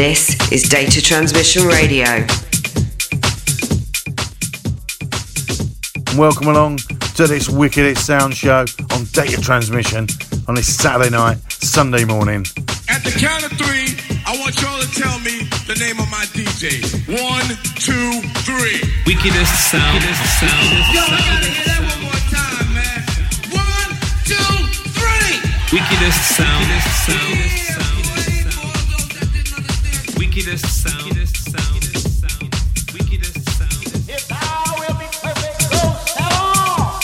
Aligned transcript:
This 0.00 0.50
is 0.50 0.62
Data 0.62 1.02
Transmission 1.02 1.66
Radio. 1.66 2.06
Welcome 6.16 6.48
along 6.48 6.78
to 7.16 7.26
this 7.26 7.50
wickedest 7.50 8.06
sound 8.06 8.34
show 8.34 8.64
on 8.94 9.04
Data 9.12 9.38
Transmission 9.42 10.06
on 10.48 10.54
this 10.54 10.74
Saturday 10.74 11.10
night, 11.10 11.36
Sunday 11.52 12.06
morning. 12.06 12.46
At 12.88 13.04
the 13.04 13.12
count 13.12 13.44
of 13.44 13.52
three, 13.58 13.92
I 14.24 14.40
want 14.40 14.56
y'all 14.62 14.80
to 14.80 14.88
tell 14.98 15.18
me 15.20 15.44
the 15.68 15.76
name 15.78 16.00
of 16.00 16.10
my 16.10 16.24
DJ. 16.32 16.80
One, 17.04 17.44
two, 17.76 18.24
three. 18.48 18.80
Wickedest 19.04 19.52
sound. 19.68 20.00
Wickedest 20.00 20.40
sound. 20.40 20.96
Yo, 20.96 21.02
I 21.04 21.20
gotta 21.28 21.50
hear 21.52 21.64
that 21.68 21.82
one 21.92 22.00
more 22.08 22.24
time, 22.32 22.72
man. 22.72 23.04
One, 23.52 23.90
two, 24.24 24.64
three. 24.96 25.76
Wickedest 25.76 26.36
sound. 26.36 26.64
Wickedest 26.64 27.04
sound. 27.04 27.59
Wickedest 30.40 30.80
sound. 30.80 31.04
Wickedest 31.04 32.16
sound. 32.16 33.84
If 34.08 34.26
thou 34.26 34.72
will 34.80 34.96
be 34.96 35.04
perfect, 35.20 35.60
so 35.68 35.92
sell 36.16 36.96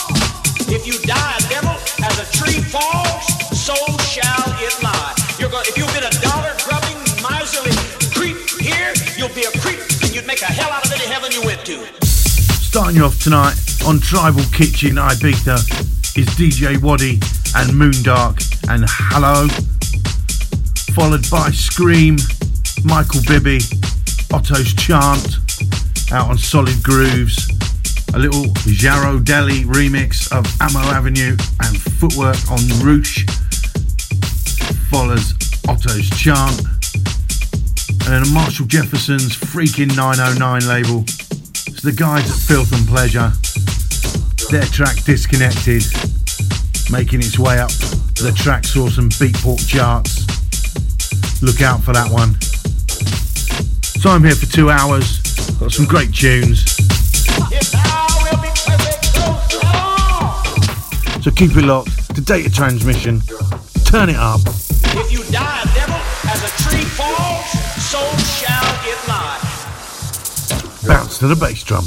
If 0.73 0.87
you 0.87 0.97
die 1.05 1.37
devil, 1.51 1.77
as 2.01 2.17
a 2.17 2.25
tree 2.33 2.65
falls, 2.65 3.29
so 3.53 3.75
shall 4.09 4.49
it 4.57 4.83
lie. 4.83 5.13
You're 5.39 5.51
going, 5.51 5.67
if 5.69 5.77
you've 5.77 5.93
been 5.93 6.05
a 6.05 6.17
dollar 6.25 6.57
grubbing, 6.65 6.97
miserly 7.21 7.77
creep 8.17 8.39
here, 8.59 8.95
you'll 9.19 9.35
be 9.35 9.45
a 9.45 9.53
creep, 9.61 9.81
and 10.01 10.15
you'd 10.15 10.27
make 10.27 10.41
a 10.41 10.47
hell 10.47 10.73
out 10.73 10.87
of 10.87 10.93
any 10.93 11.05
heaven 11.05 11.31
you 11.31 11.45
went 11.45 11.61
to. 11.67 11.85
Starting 12.07 12.97
you 12.97 13.05
off 13.05 13.23
tonight 13.23 13.53
on 13.85 14.01
Tribal 14.01 14.45
Kitchen 14.55 14.97
Ibiza 14.97 15.61
is 16.17 16.27
DJ 16.41 16.81
Waddy 16.81 17.21
and 17.55 17.69
Moondark 17.77 18.41
and 18.71 18.87
Hello. 18.89 19.47
Followed 20.95 21.31
by 21.31 21.51
Scream, 21.51 22.17
Michael 22.87 23.21
Bibby, 23.27 23.59
Otto's 24.33 24.73
Chant 24.75 25.39
out 26.13 26.31
on 26.31 26.39
Solid 26.39 26.81
Grooves. 26.85 27.51
A 28.15 28.19
little 28.19 28.45
Jaro 28.65 29.23
Deli 29.23 29.65
remix 29.65 30.31
of 30.31 30.47
Ammo 30.61 30.81
Avenue 30.95 31.37
and 31.63 31.83
Footwork 31.83 32.39
on 32.49 32.61
Roosh. 32.85 33.27
Follows 34.89 35.35
Otto's 35.69 36.09
Chant. 36.11 36.63
And 38.07 38.25
then 38.25 38.33
Marshall 38.33 38.67
Jefferson's 38.67 39.37
Freaking 39.37 39.95
909 39.97 40.69
label. 40.69 41.01
It's 41.03 41.83
the 41.83 41.93
guys 41.93 42.31
at 42.31 42.39
Filth 42.39 42.73
and 42.73 42.87
Pleasure. 42.87 43.33
Their 44.51 44.67
track 44.67 45.03
Disconnected, 45.03 45.83
making 46.91 47.21
its 47.21 47.39
way 47.39 47.59
up 47.59 47.71
the 48.15 48.33
Traxsource 48.37 48.99
and 48.99 49.11
Beatport 49.13 49.67
charts. 49.69 50.23
Look 51.43 51.63
out 51.63 51.83
for 51.83 51.93
that 51.93 52.11
one. 52.11 52.37
So 54.07 54.13
I'm 54.13 54.23
here 54.23 54.37
for 54.37 54.47
two 54.47 54.71
hours. 54.71 55.19
Got 55.59 55.73
some 55.73 55.85
great 55.85 56.15
tunes. 56.15 56.63
If 57.51 57.73
thou 57.73 58.07
will 58.23 58.39
be 58.41 58.51
perfect, 58.55 59.07
so 59.07 59.35
So 61.23 61.33
keep 61.33 61.57
it 61.57 61.65
locked 61.65 62.15
to 62.15 62.21
data 62.21 62.49
transmission. 62.49 63.21
Turn 63.85 64.09
it 64.09 64.15
up. 64.15 64.43
If 64.47 65.11
you 65.11 65.25
die 65.33 65.61
a 65.61 65.67
devil, 65.75 66.01
as 66.31 66.41
a 66.45 66.49
tree 66.63 66.85
falls, 66.85 67.51
so 67.83 67.99
shall 68.39 68.65
it 68.87 69.09
lie. 69.09 69.41
Bounce 70.87 71.19
to 71.19 71.27
the 71.27 71.35
bass 71.35 71.65
drum. 71.65 71.85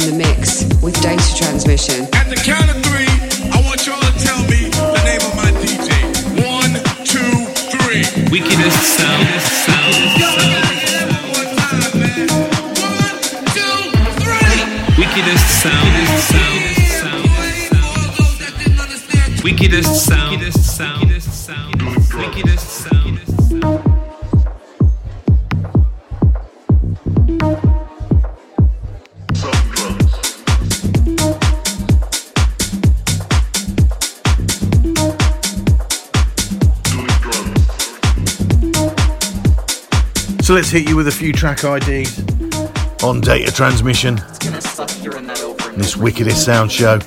The 0.00 0.16
mix 0.16 0.64
with 0.82 0.94
data 1.02 1.36
transmission. 1.36 2.04
At 2.14 2.28
the 2.30 2.36
count 2.36 2.70
of 2.70 2.76
three, 2.88 3.10
I 3.52 3.60
want 3.64 3.86
y'all 3.86 4.00
to 4.00 4.12
tell 4.16 4.40
me 4.48 4.70
the 4.72 5.02
name 5.04 5.20
of 5.20 5.34
my 5.36 5.50
DJ. 5.60 5.92
One, 6.40 6.72
two, 7.04 7.20
three. 7.76 8.04
Wickedest 8.32 8.80
sound, 8.96 9.28
sound, 9.44 9.94
sound. 10.16 10.56
One 11.36 11.48
time, 11.52 11.92
man. 12.00 12.28
One, 12.80 13.16
two, 13.52 13.92
three. 14.24 14.56
Wickedest 14.96 15.46
sound, 15.60 15.92
sound, 16.32 16.64
sound, 16.96 17.28
sound. 17.28 17.28
Wickedest 19.44 20.06
sound, 20.06 20.40
So 40.50 40.56
let's 40.56 40.70
hit 40.70 40.88
you 40.88 40.96
with 40.96 41.06
a 41.06 41.12
few 41.12 41.32
track 41.32 41.62
IDs 41.62 42.18
on 43.04 43.20
data 43.20 43.52
transmission. 43.52 44.16
This 45.76 45.96
wickedest 45.96 46.44
sound 46.44 46.72
show. 46.72 46.98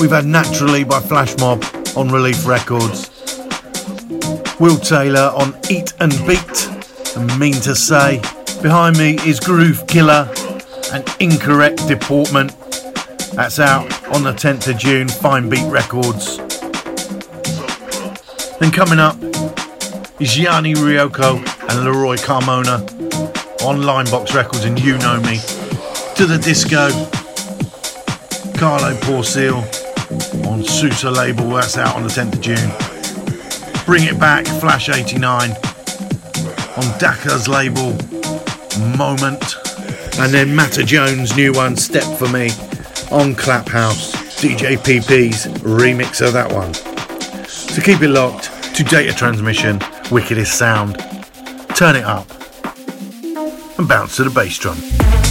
We've 0.00 0.12
had 0.12 0.26
Naturally 0.26 0.84
by 0.84 1.00
Flash 1.00 1.36
Mob 1.38 1.64
on 1.96 2.08
Relief 2.10 2.46
Records. 2.46 3.10
Will 4.60 4.78
Taylor 4.78 5.32
on 5.34 5.56
Eat 5.68 5.92
and 5.98 6.12
Beat 6.24 6.68
and 7.16 7.36
Mean 7.36 7.54
to 7.62 7.74
Say. 7.74 8.20
Behind 8.62 8.96
me 8.96 9.18
is 9.28 9.40
Groove 9.40 9.88
Killer 9.88 10.32
and 10.92 11.04
Incorrect 11.18 11.88
Deportment. 11.88 12.56
That's 13.32 13.58
out 13.58 13.86
on 14.14 14.22
the 14.22 14.32
10th 14.32 14.68
of 14.68 14.78
June, 14.78 15.08
Fine 15.08 15.48
Beat 15.48 15.68
Records. 15.68 16.36
Then 18.60 18.70
coming 18.70 19.00
up 19.00 19.16
Gianni 20.20 20.72
Ruocco 20.74 21.36
and 21.68 21.84
Leroy 21.84 22.16
Carmona 22.16 22.80
on 23.62 23.82
Linebox 23.82 24.34
Records 24.34 24.64
and 24.64 24.80
You 24.80 24.96
Know 24.98 25.20
Me. 25.20 25.38
To 26.16 26.24
the 26.24 26.38
Disco, 26.38 26.88
Carlo 28.58 28.96
Porcil 29.02 29.56
on 30.48 30.64
Sousa 30.64 31.10
label, 31.10 31.50
that's 31.50 31.76
out 31.76 31.94
on 31.96 32.02
the 32.02 32.08
10th 32.08 32.32
of 32.32 32.40
June. 32.40 33.84
Bring 33.84 34.04
It 34.04 34.18
Back, 34.18 34.46
Flash 34.46 34.88
89 34.88 35.50
on 35.50 36.98
Daka's 36.98 37.46
label, 37.46 37.92
Moment. 38.96 39.56
And 40.18 40.32
then 40.32 40.56
Matta 40.56 40.82
Jones' 40.82 41.36
new 41.36 41.52
one, 41.52 41.76
Step 41.76 42.04
For 42.18 42.28
Me, 42.28 42.50
on 43.10 43.34
Claphouse. 43.34 44.14
DJ 44.36 44.76
PP's 44.78 45.46
remix 45.62 46.26
of 46.26 46.32
that 46.32 46.50
one. 46.52 46.72
So 47.46 47.82
keep 47.82 48.00
it 48.00 48.08
locked 48.08 48.50
to 48.76 48.84
data 48.84 49.14
transmission, 49.14 49.78
wickedest 50.10 50.58
sound. 50.58 50.98
Turn 51.74 51.96
it 51.96 52.04
up 52.04 52.26
and 53.78 53.88
bounce 53.88 54.16
to 54.16 54.24
the 54.24 54.30
bass 54.30 54.58
drum. 54.58 55.25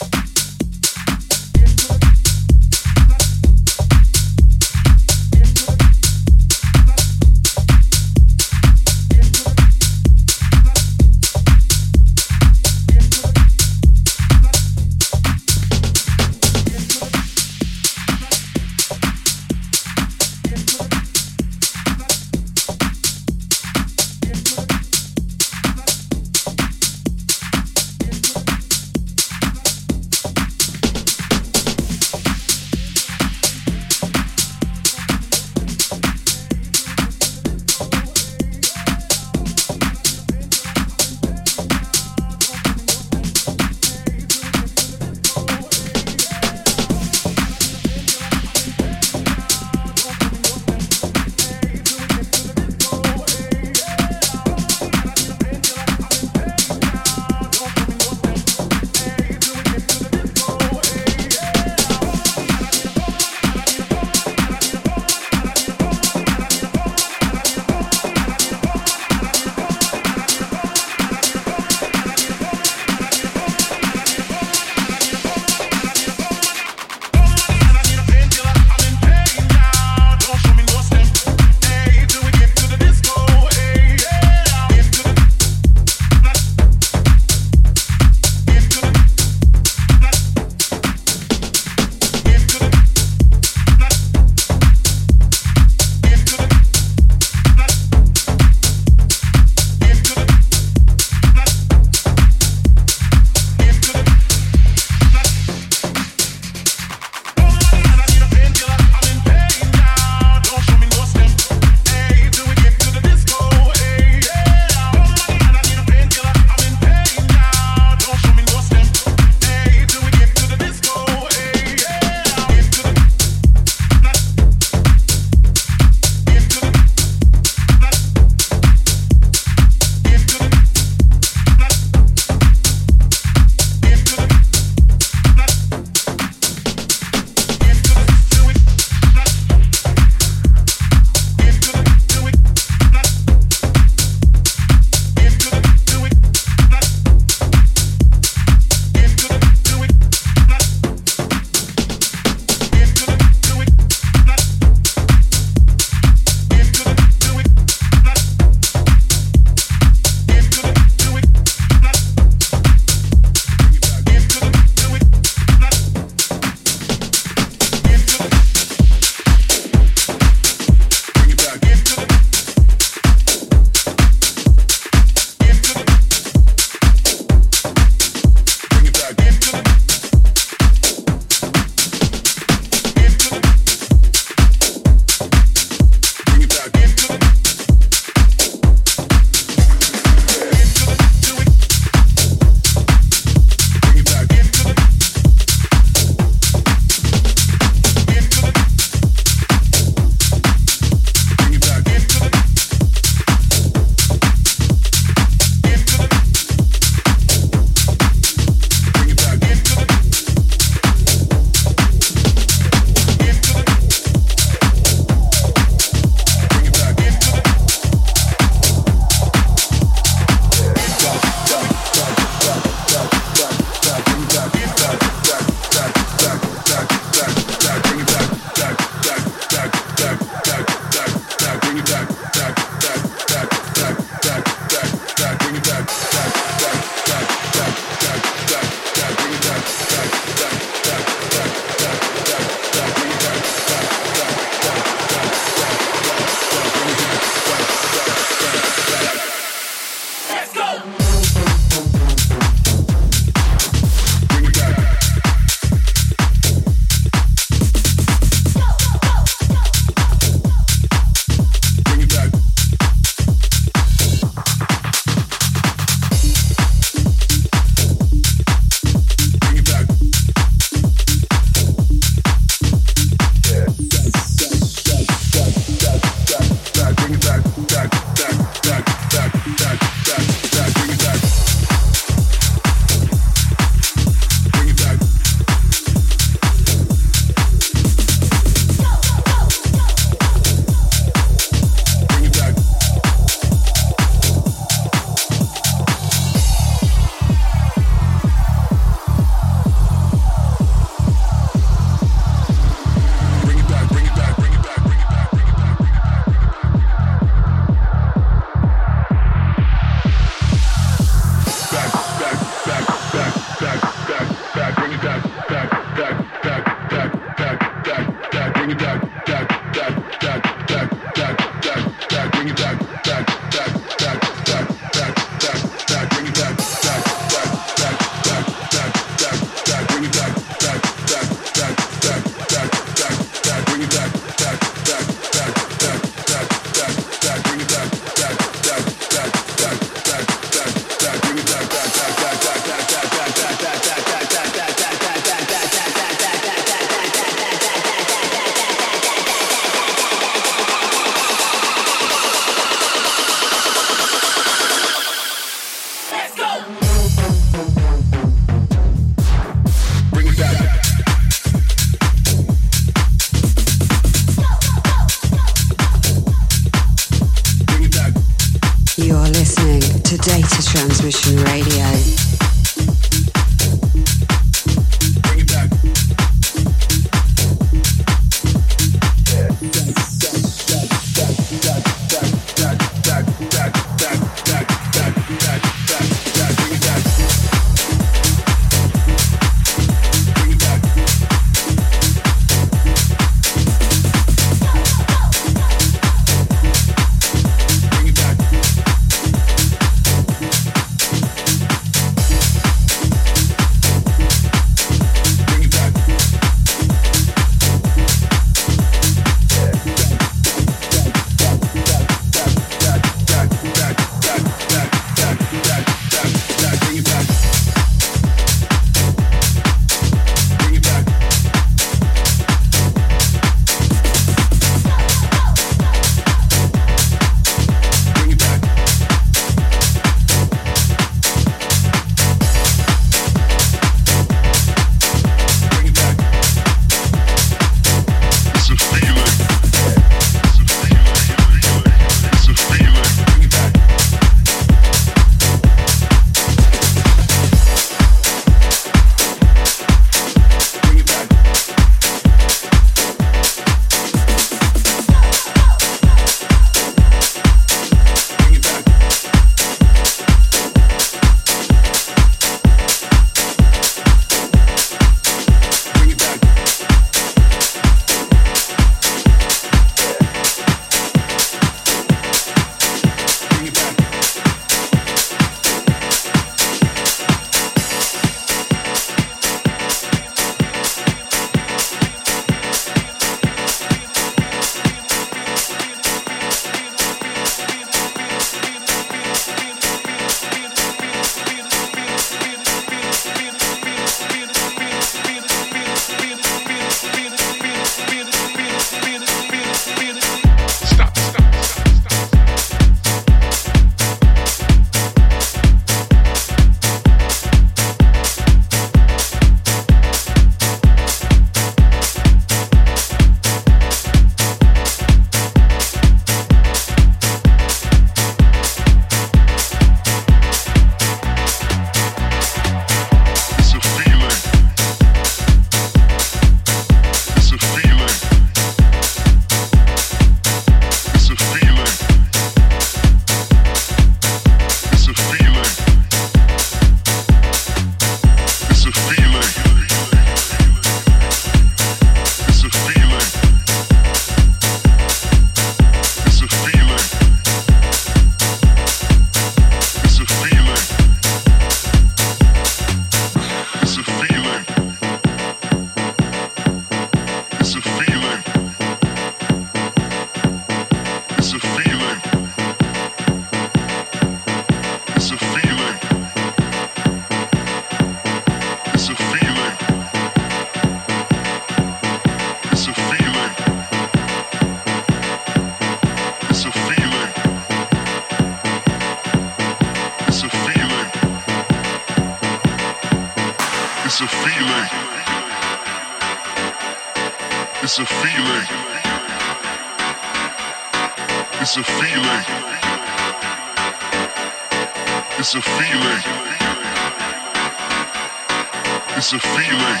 It's 599.22 599.34
a 599.34 599.38
feeling. 599.38 600.00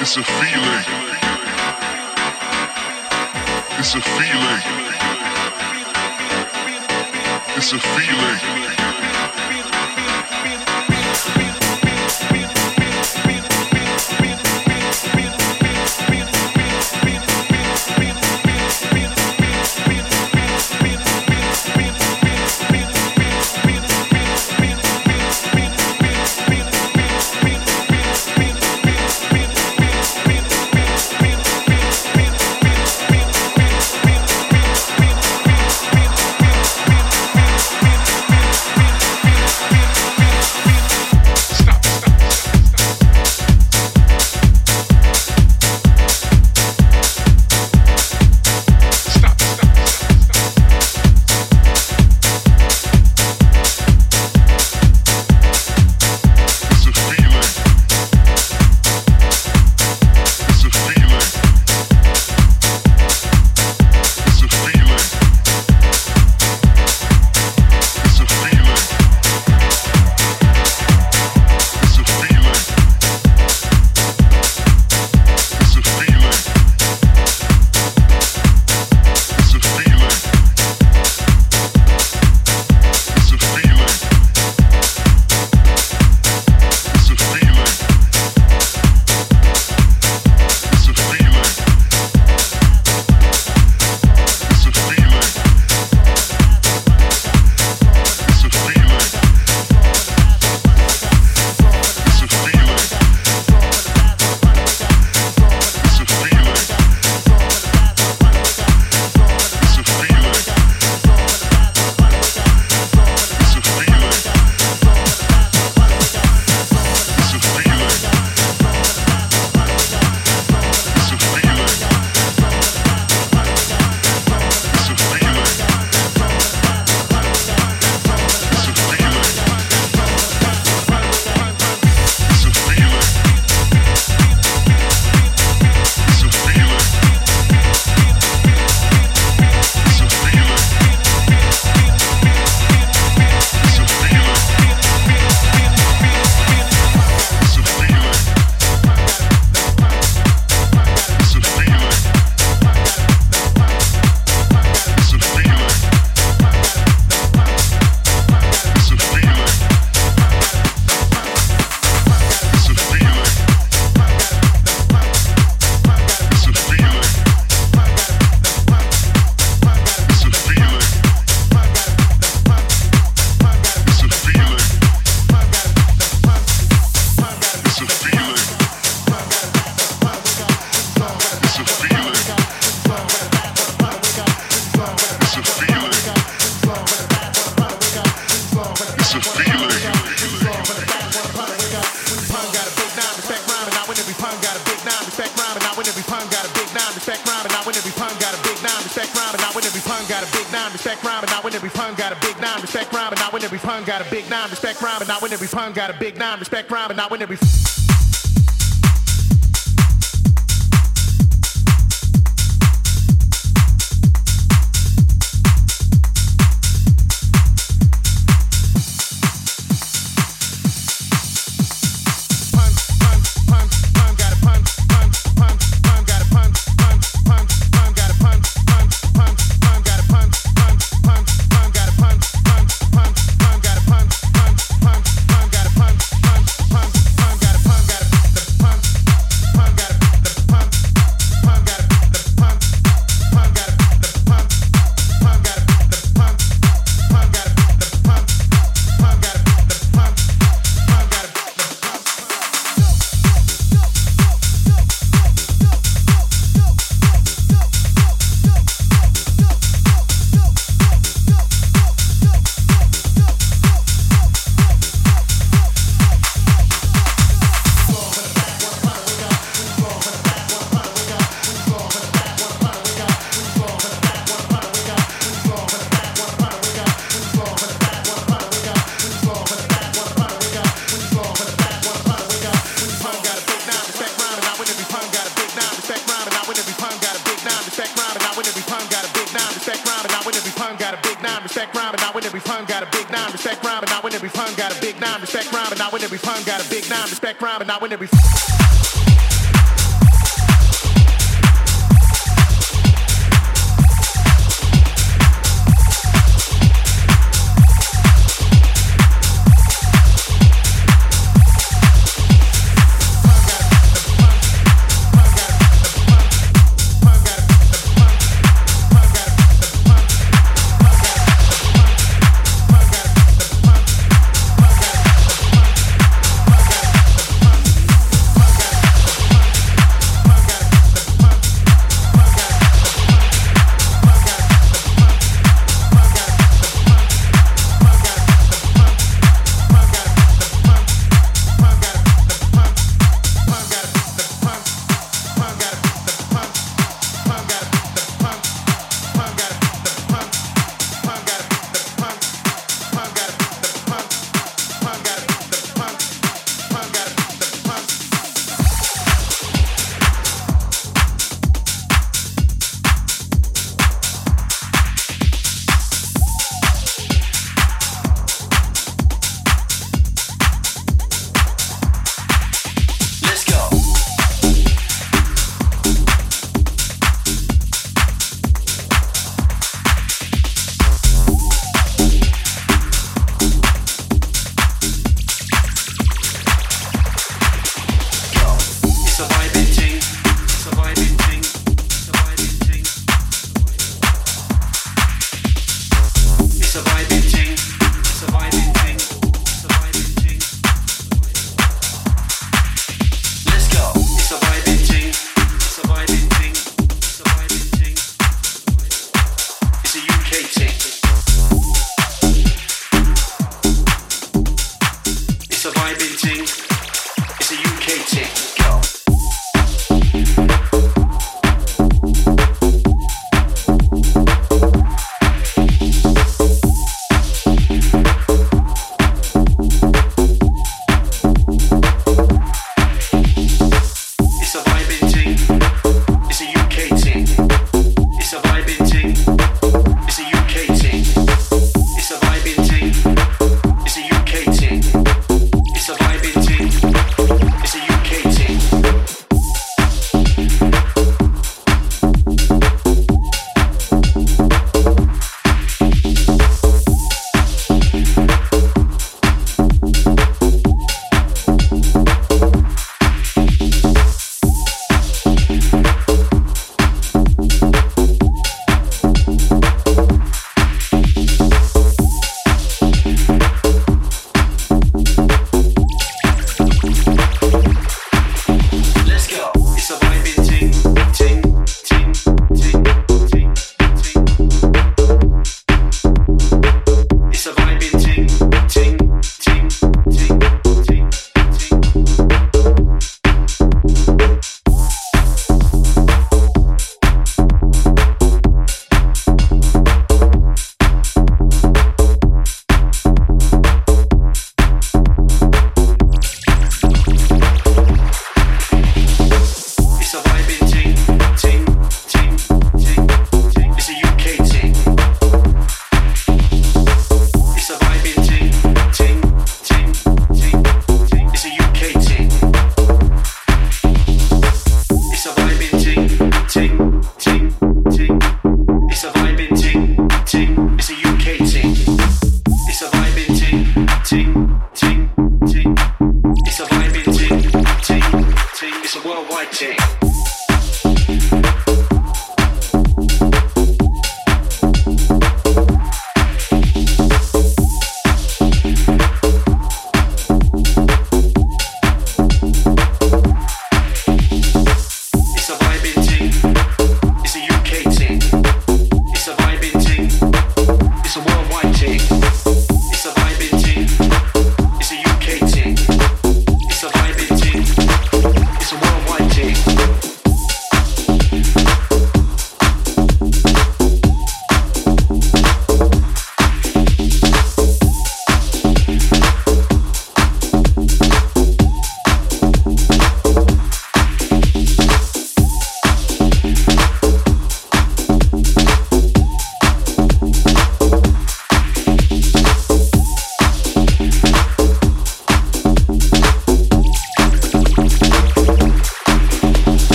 It's 0.00 0.16
a 0.16 0.24
feeling. 0.24 0.84
It's 3.78 3.94
a 3.94 4.00
feeling. 4.00 4.62
It's 7.56 7.72
a 7.72 7.78
feeling. 7.78 8.75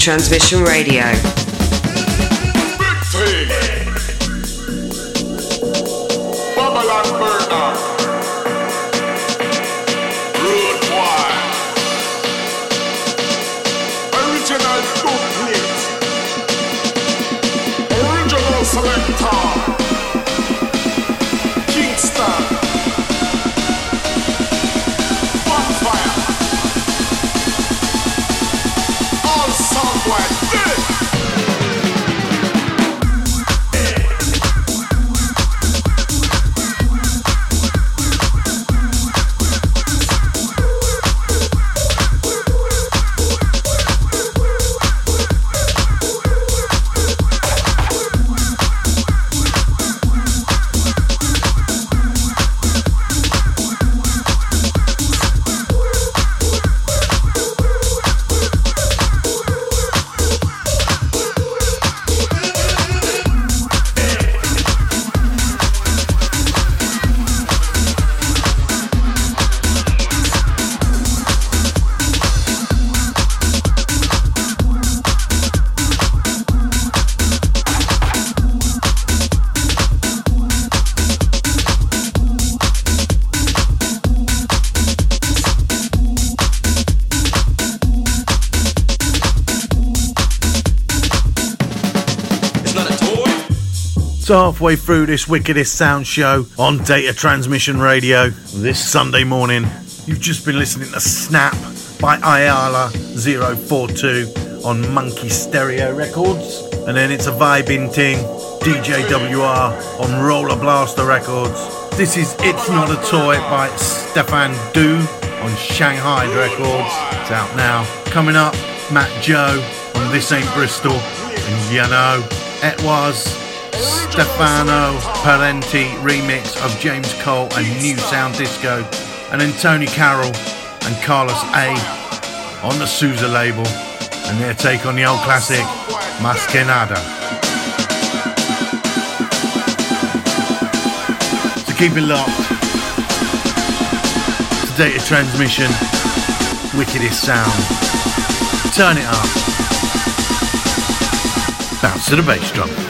Transmission 0.00 0.64
Radio. 0.64 1.39
Halfway 94.30 94.76
through 94.76 95.06
this 95.06 95.26
wickedest 95.26 95.74
sound 95.74 96.06
show 96.06 96.46
on 96.58 96.78
Data 96.84 97.12
Transmission 97.12 97.80
Radio 97.80 98.28
this 98.54 98.78
Sunday 98.78 99.24
morning. 99.24 99.64
You've 100.06 100.20
just 100.20 100.46
been 100.46 100.58
listening 100.58 100.90
to 100.92 101.00
Snap 101.00 101.56
by 102.00 102.16
Ayala 102.18 102.90
042 102.90 104.32
on 104.64 104.88
Monkey 104.92 105.28
Stereo 105.28 105.94
Records. 105.94 106.62
And 106.86 106.96
then 106.96 107.10
it's 107.10 107.26
a 107.26 107.32
vibing 107.32 107.92
ting, 107.92 108.18
DJWR 108.60 110.00
on 110.00 110.22
Roller 110.24 110.56
Blaster 110.56 111.04
Records. 111.04 111.90
This 111.96 112.16
is 112.16 112.36
It's 112.40 112.68
Not 112.68 112.90
a 112.90 113.10
Toy 113.10 113.36
by 113.50 113.68
Stefan 113.76 114.52
Du 114.72 114.98
on 115.42 115.56
Shanghai 115.56 116.26
Records. 116.36 117.20
It's 117.20 117.30
out 117.30 117.54
now. 117.56 117.84
Coming 118.06 118.36
up, 118.36 118.54
Matt 118.92 119.10
Joe 119.22 119.60
on 119.96 120.12
This 120.12 120.30
Ain't 120.30 120.52
Bristol. 120.54 120.92
And 120.92 121.74
you 121.74 121.82
know, 121.90 122.26
it 122.62 122.82
was 122.84 123.39
Stefano 124.20 125.00
Parenti 125.22 125.86
remix 126.04 126.54
of 126.62 126.78
James 126.78 127.10
Cole 127.22 127.48
and 127.54 127.66
New 127.80 127.96
Sound 127.96 128.36
Disco, 128.36 128.86
and 129.32 129.40
then 129.40 129.50
Tony 129.54 129.86
Carroll 129.86 130.34
and 130.84 131.02
Carlos 131.02 131.42
A 131.54 131.72
on 132.62 132.78
the 132.78 132.84
Sousa 132.84 133.26
label, 133.26 133.66
and 134.26 134.38
their 134.38 134.52
take 134.52 134.84
on 134.84 134.94
the 134.94 135.06
old 135.06 135.20
classic 135.20 135.64
Mas 136.20 136.46
Que 136.48 136.62
Nada. 136.66 136.96
So 141.64 141.72
keep 141.76 141.96
it 141.96 142.02
locked 142.02 142.28
to 144.66 144.76
data 144.76 145.02
transmission, 145.06 145.70
wickedest 146.76 147.24
sound. 147.24 147.50
Turn 148.74 148.98
it 148.98 149.06
up. 149.06 149.24
Bounce 151.80 152.10
to 152.10 152.16
the 152.16 152.22
bass 152.22 152.50
drum. 152.50 152.89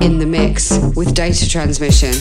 In 0.00 0.18
the 0.18 0.26
mix 0.26 0.78
with 0.94 1.12
data 1.14 1.48
transmission. 1.48 2.14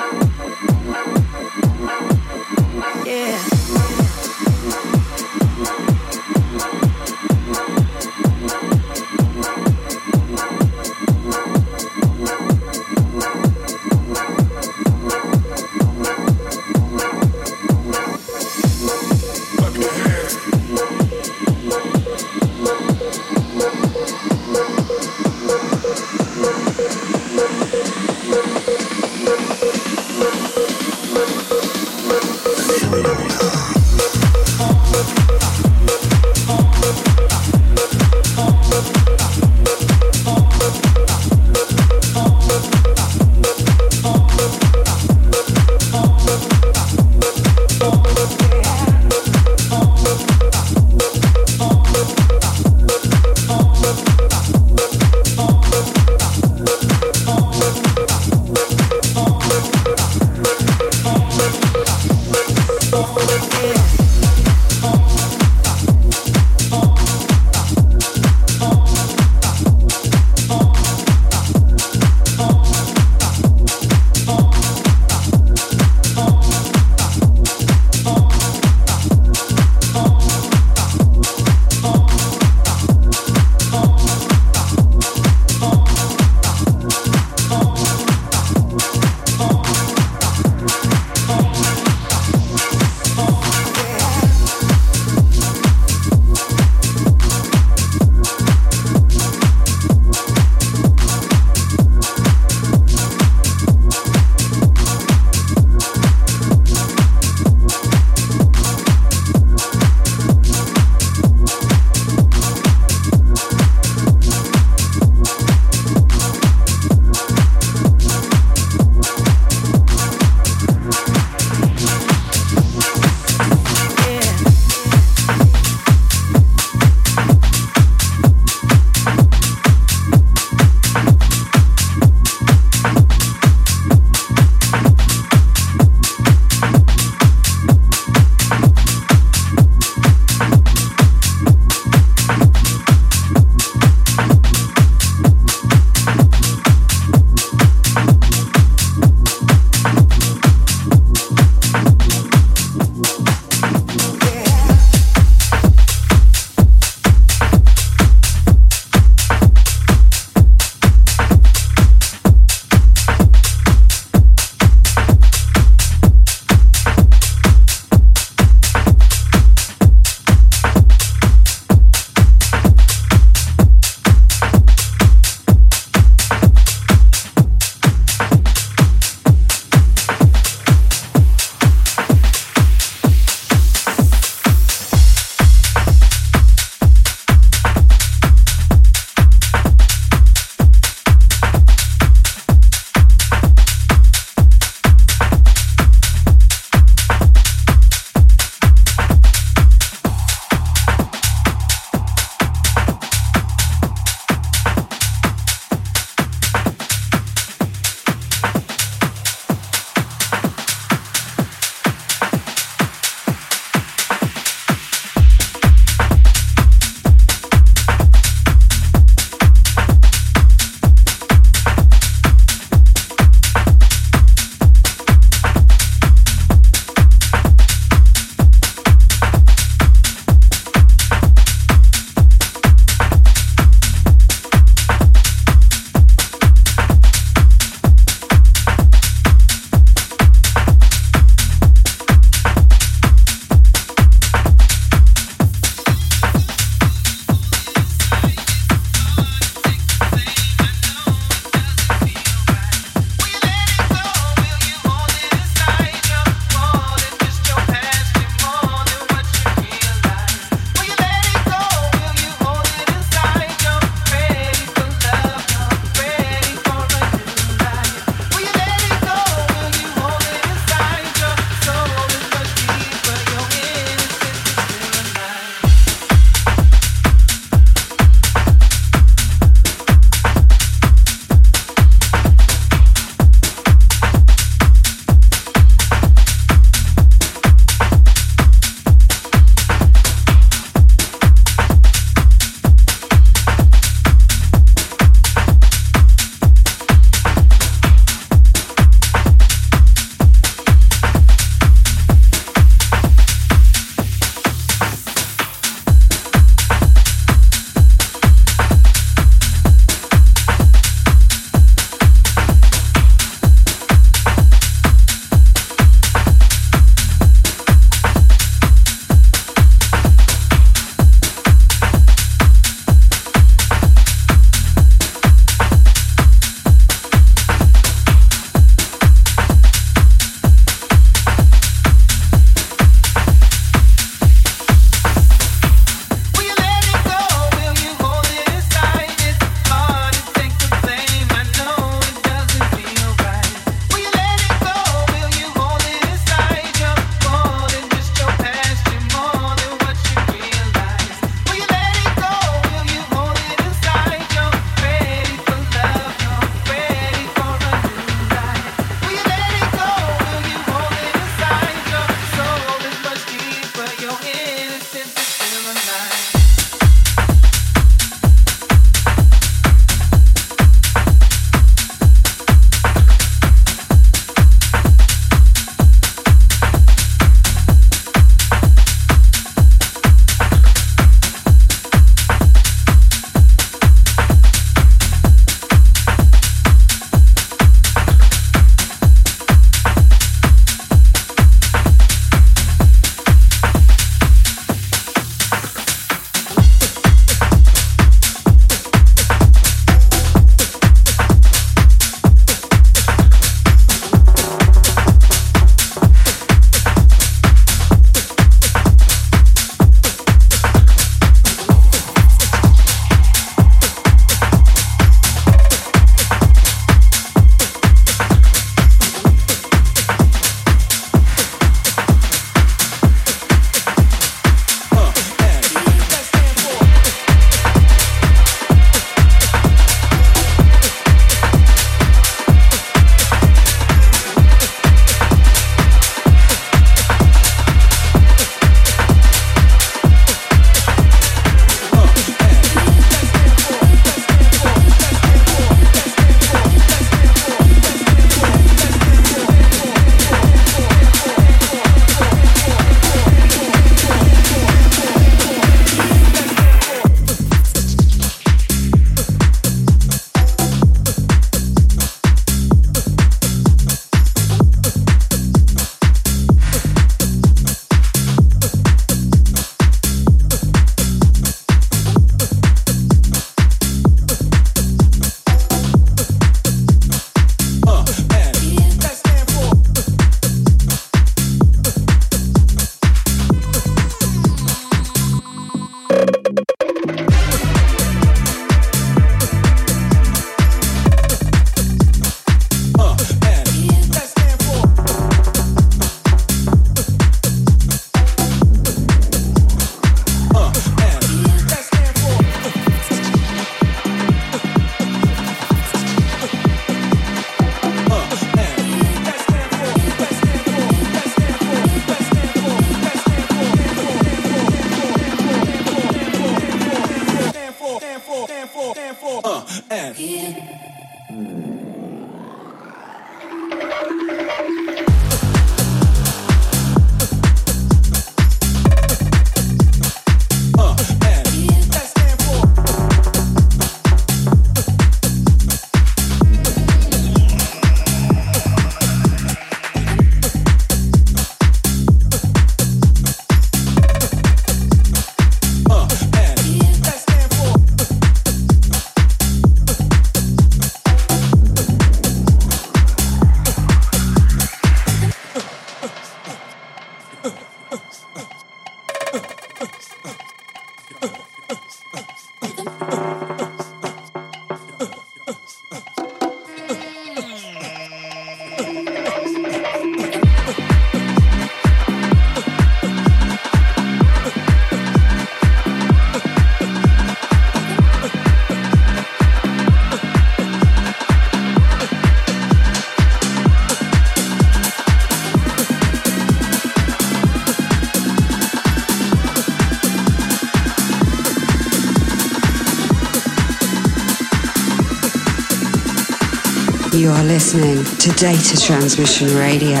You 597.12 597.28
are 597.28 597.44
listening 597.44 598.02
to 598.20 598.32
Data 598.40 598.80
Transmission 598.80 599.48
Radio. 599.58 600.00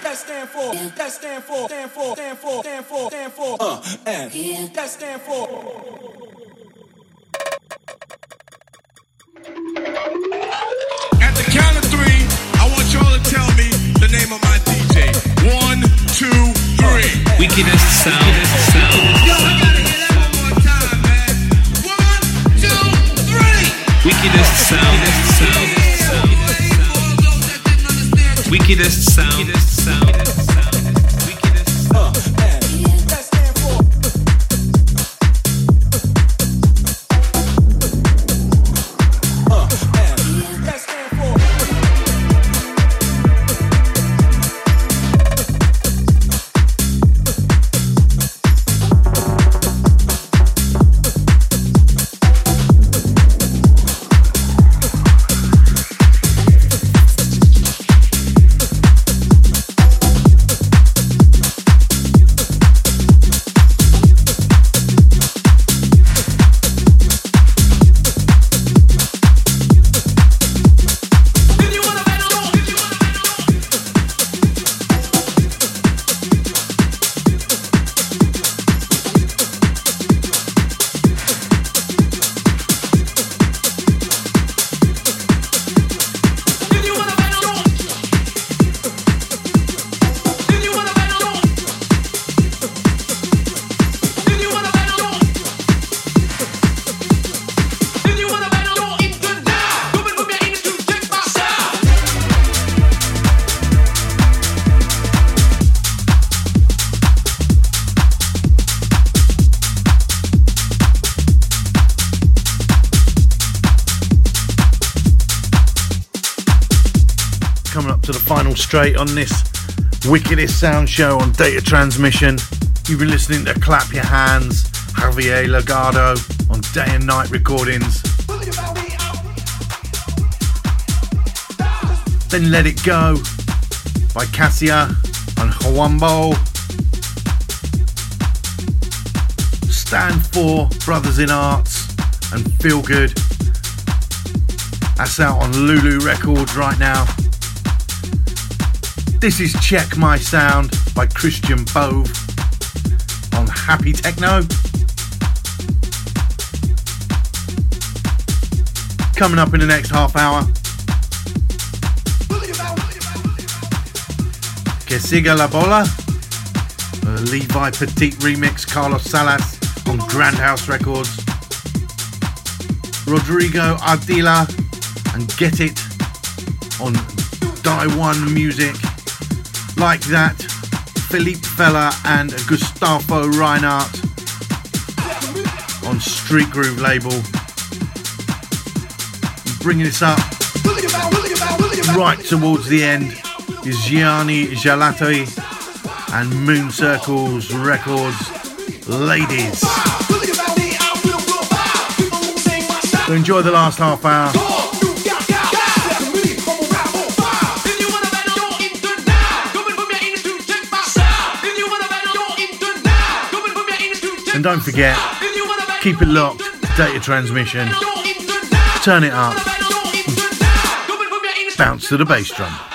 That 0.00 0.16
stand 0.16 0.48
for, 0.48 0.72
that 0.74 1.12
stand 1.12 1.44
for, 1.44 1.68
stand 1.68 1.90
for, 1.90 2.16
stand 2.16 2.38
for, 2.38 2.62
stand 2.62 2.86
for, 2.86 3.10
stand 3.10 3.32
for, 3.34 3.56
uh, 3.60 3.82
and 4.06 4.74
that 4.74 4.88
stand 4.88 5.20
for. 5.20 5.44
At 11.20 11.34
the 11.36 11.44
count 11.52 11.76
of 11.76 11.84
three, 11.92 12.20
I 12.56 12.72
want 12.72 12.88
y'all 12.88 13.12
to 13.12 13.20
tell 13.28 13.44
me 13.60 13.68
the 14.00 14.08
name 14.08 14.32
of 14.32 14.40
my 14.48 14.56
DJ. 14.64 15.12
One, 15.44 15.84
two, 16.16 16.32
three. 16.80 17.20
Wickedest 17.36 17.84
sound. 18.00 18.32
Yo, 19.28 19.36
I 19.36 19.60
gotta 19.60 19.76
hear 19.76 20.00
that 20.00 20.16
one 20.16 20.32
more 20.40 20.56
time, 20.64 21.04
man. 21.04 21.36
One, 21.84 22.24
two, 22.56 22.80
three. 23.28 24.08
Wickedest 24.08 24.72
sound. 24.72 25.83
Wickedest 28.56 29.16
sound. 29.16 29.48
Wickedest 29.48 29.84
sound. 29.84 30.14
Coming 31.92 32.33
straight 118.74 118.96
on 118.96 119.06
this 119.14 119.44
wickedest 120.06 120.58
sound 120.58 120.90
show 120.90 121.16
on 121.20 121.30
data 121.30 121.62
transmission. 121.62 122.36
You've 122.88 122.98
been 122.98 123.08
listening 123.08 123.44
to 123.44 123.54
Clap 123.60 123.92
Your 123.92 124.02
Hands, 124.02 124.64
Javier 124.94 125.46
Legado 125.46 126.18
on 126.50 126.60
Day 126.72 126.92
and 126.92 127.06
Night 127.06 127.30
Recordings. 127.30 128.02
Then 132.30 132.50
Let 132.50 132.66
It 132.66 132.82
Go 132.82 133.16
by 134.12 134.26
Cassia 134.32 134.88
and 135.38 135.52
Huambo. 135.52 136.34
Stand 139.70 140.26
for 140.26 140.68
Brothers 140.84 141.20
in 141.20 141.30
Arts 141.30 141.94
and 142.32 142.52
Feel 142.54 142.82
Good. 142.82 143.10
That's 144.96 145.20
out 145.20 145.40
on 145.40 145.52
Lulu 145.52 146.04
Records 146.04 146.56
right 146.56 146.78
now. 146.80 147.06
This 149.24 149.40
is 149.40 149.54
Check 149.62 149.96
My 149.96 150.18
Sound 150.18 150.70
by 150.94 151.06
Christian 151.06 151.64
Bove 151.72 152.12
on 153.32 153.46
Happy 153.46 153.94
Techno. 153.94 154.42
Coming 159.16 159.38
up 159.38 159.54
in 159.54 159.60
the 159.60 159.66
next 159.66 159.88
half 159.88 160.14
hour. 160.14 160.42
Que 164.84 164.98
siga 164.98 165.34
la 165.34 165.48
bola. 165.48 165.86
A 167.06 167.20
Levi 167.22 167.70
Petit 167.70 168.10
remix, 168.20 168.66
Carlos 168.66 169.04
Salas 169.04 169.58
on 169.88 169.96
Grand 170.06 170.36
House 170.36 170.68
Records. 170.68 171.16
Rodrigo 173.06 173.76
Ardila 173.76 174.46
and 175.14 175.34
Get 175.38 175.60
It 175.60 175.80
on 176.78 176.92
Die 177.62 177.96
One 177.96 178.34
Music. 178.34 178.83
Like 179.84 180.00
that, 180.06 180.40
Philippe 181.10 181.40
Fella 181.42 181.92
and 182.06 182.30
Gustavo 182.48 183.28
Reinhardt 183.28 183.94
on 185.84 186.00
Street 186.00 186.48
Groove 186.48 186.80
label. 186.80 187.12
Bringing 189.60 189.84
this 189.84 190.00
up 190.00 190.18
right 191.94 192.18
towards 192.18 192.66
the 192.68 192.82
end 192.82 193.12
is 193.66 193.78
Gianni 193.84 194.46
Gelati 194.46 195.28
and 196.14 196.30
Moon 196.46 196.70
Circles 196.70 197.52
Records 197.52 198.88
Ladies. 198.88 199.60
So 203.06 203.12
enjoy 203.12 203.42
the 203.42 203.52
last 203.52 203.78
half 203.78 204.02
hour. 204.06 204.53
And 214.34 214.42
don't 214.42 214.60
forget, 214.60 214.98
keep 215.80 216.02
it 216.02 216.08
locked, 216.08 216.42
data 216.76 216.98
transmission. 216.98 217.68
turn 218.82 219.04
it 219.04 219.12
up. 219.12 219.36
Bounce 221.56 221.88
to 221.88 221.96
the 221.96 222.04
bass 222.04 222.34
drum. 222.34 222.73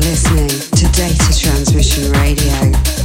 listening 0.00 0.48
to 0.48 0.86
Data 0.92 1.38
Transmission 1.38 2.12
Radio. 2.12 2.99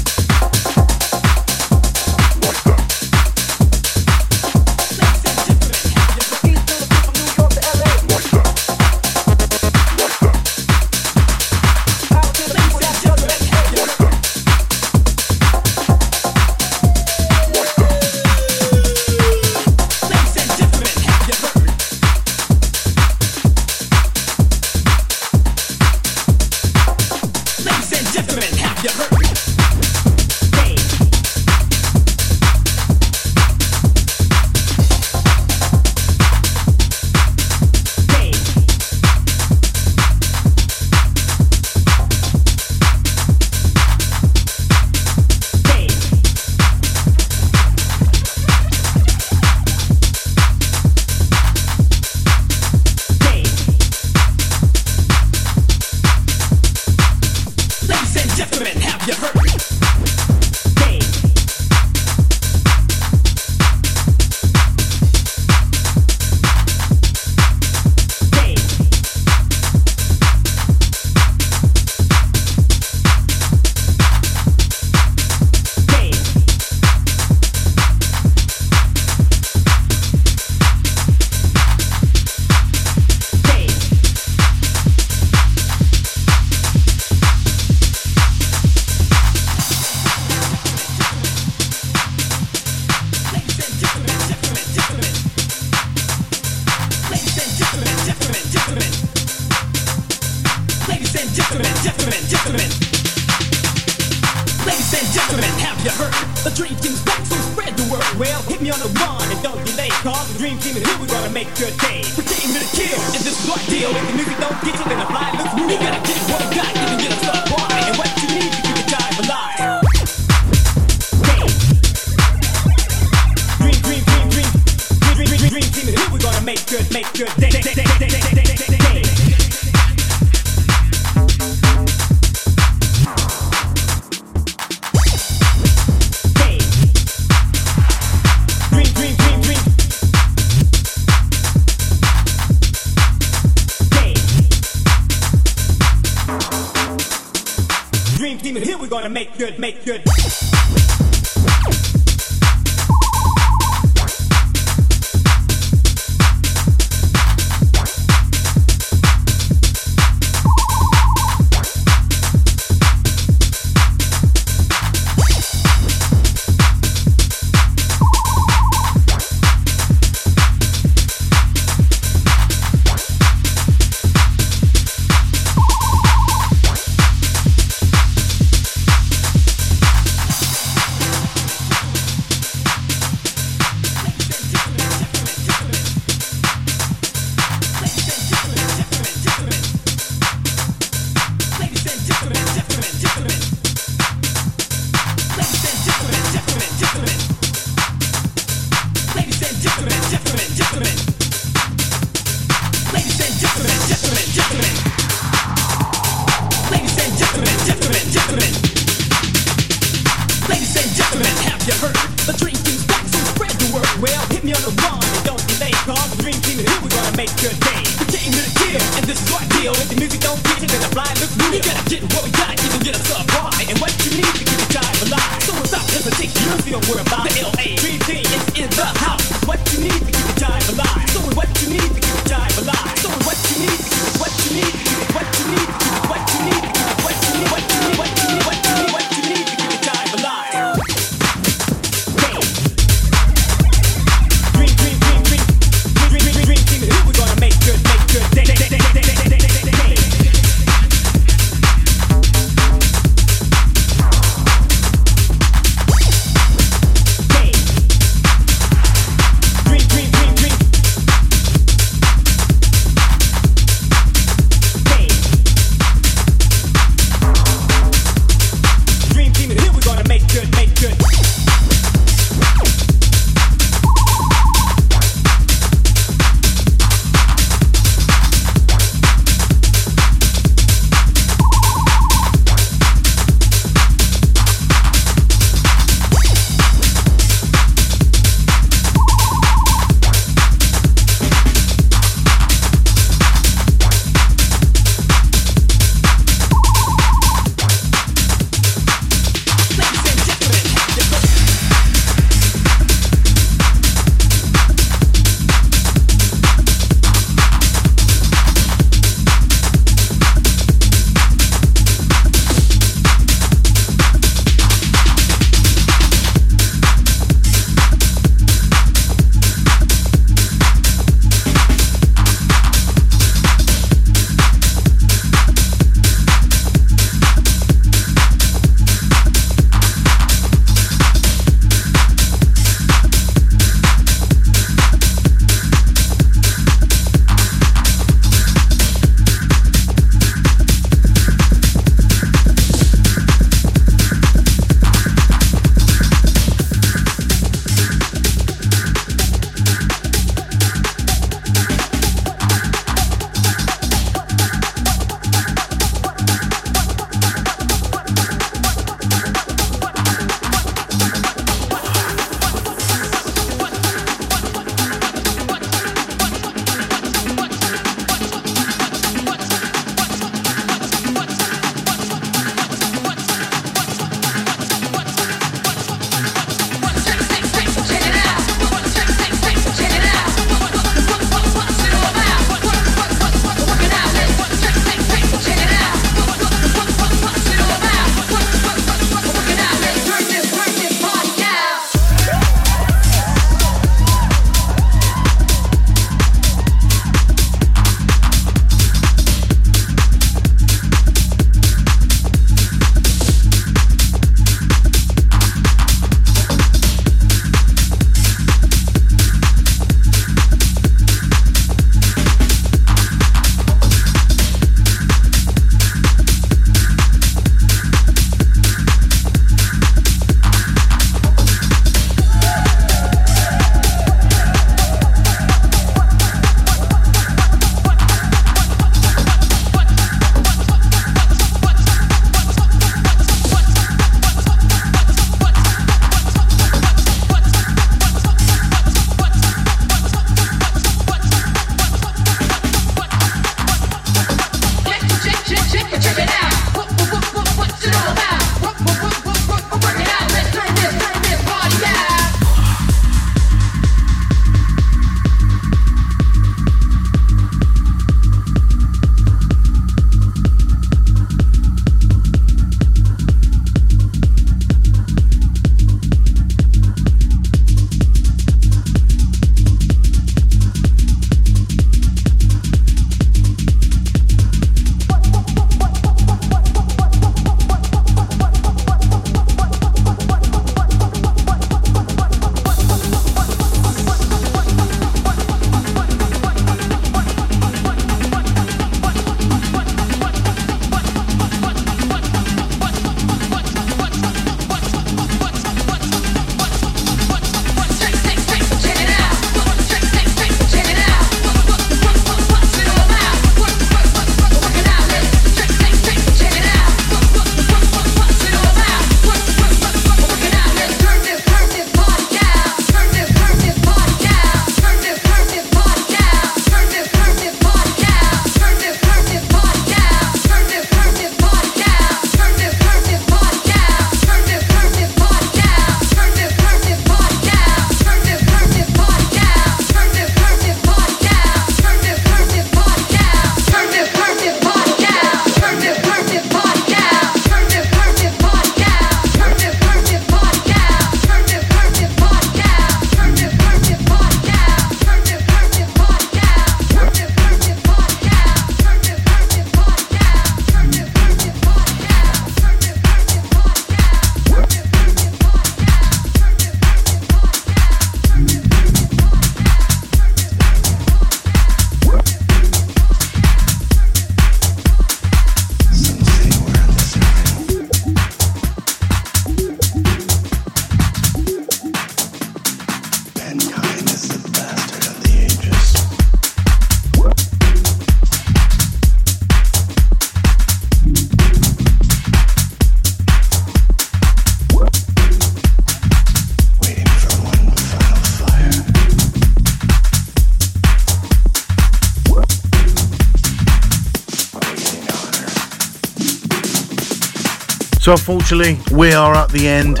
So 598.04 598.12
unfortunately, 598.12 598.76
we 598.94 599.14
are 599.14 599.34
at 599.34 599.48
the 599.48 599.66
end 599.66 600.00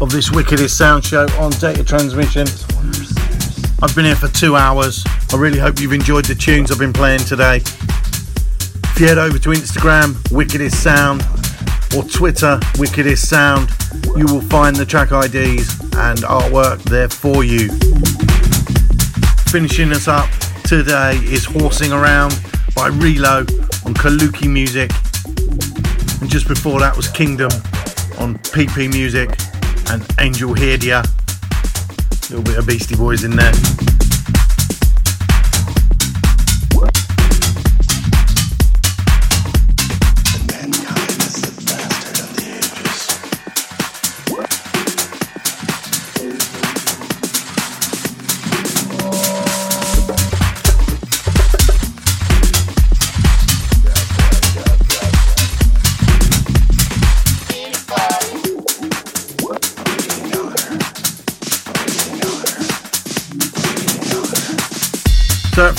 of 0.00 0.10
this 0.10 0.32
Wickedest 0.32 0.76
Sound 0.76 1.04
Show 1.04 1.28
on 1.38 1.52
data 1.52 1.84
transmission. 1.84 2.48
I've 3.80 3.94
been 3.94 4.04
here 4.04 4.16
for 4.16 4.26
two 4.26 4.56
hours. 4.56 5.04
I 5.32 5.36
really 5.36 5.60
hope 5.60 5.78
you've 5.78 5.92
enjoyed 5.92 6.24
the 6.24 6.34
tunes 6.34 6.72
I've 6.72 6.80
been 6.80 6.92
playing 6.92 7.20
today. 7.20 7.58
If 7.58 8.96
you 8.98 9.06
head 9.06 9.18
over 9.18 9.38
to 9.38 9.50
Instagram, 9.50 10.28
Wickedest 10.32 10.82
Sound, 10.82 11.22
or 11.96 12.02
Twitter, 12.02 12.58
Wickedest 12.80 13.28
Sound, 13.28 13.70
you 14.16 14.24
will 14.24 14.40
find 14.40 14.74
the 14.74 14.84
track 14.84 15.12
IDs 15.12 15.70
and 15.94 16.18
artwork 16.24 16.82
there 16.82 17.08
for 17.08 17.44
you. 17.44 17.68
Finishing 19.52 19.92
us 19.92 20.08
up 20.08 20.28
today 20.64 21.14
is 21.18 21.44
Horsing 21.44 21.92
Around 21.92 22.32
by 22.74 22.90
Relo 22.90 23.48
on 23.86 23.94
Kaluki 23.94 24.50
Music. 24.50 24.90
Just 26.34 26.48
before 26.48 26.80
that 26.80 26.96
was 26.96 27.06
Kingdom 27.06 27.52
on 28.18 28.34
PP 28.50 28.92
Music 28.92 29.30
and 29.88 30.04
Angel 30.18 30.52
Herdia. 30.52 31.04
A 31.04 32.34
little 32.34 32.42
bit 32.42 32.58
of 32.58 32.66
Beastie 32.66 32.96
Boys 32.96 33.22
in 33.22 33.36
there. 33.36 33.93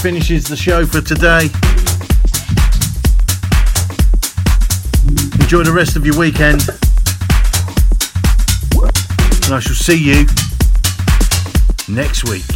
Finishes 0.05 0.43
the 0.43 0.55
show 0.55 0.85
for 0.85 1.01
today. 1.01 1.49
Enjoy 5.41 5.63
the 5.63 5.73
rest 5.73 5.95
of 5.95 6.05
your 6.05 6.15
weekend. 6.15 6.61
And 9.45 9.55
I 9.55 9.59
shall 9.59 9.73
see 9.73 9.97
you 9.97 10.27
next 11.87 12.23
week. 12.25 12.54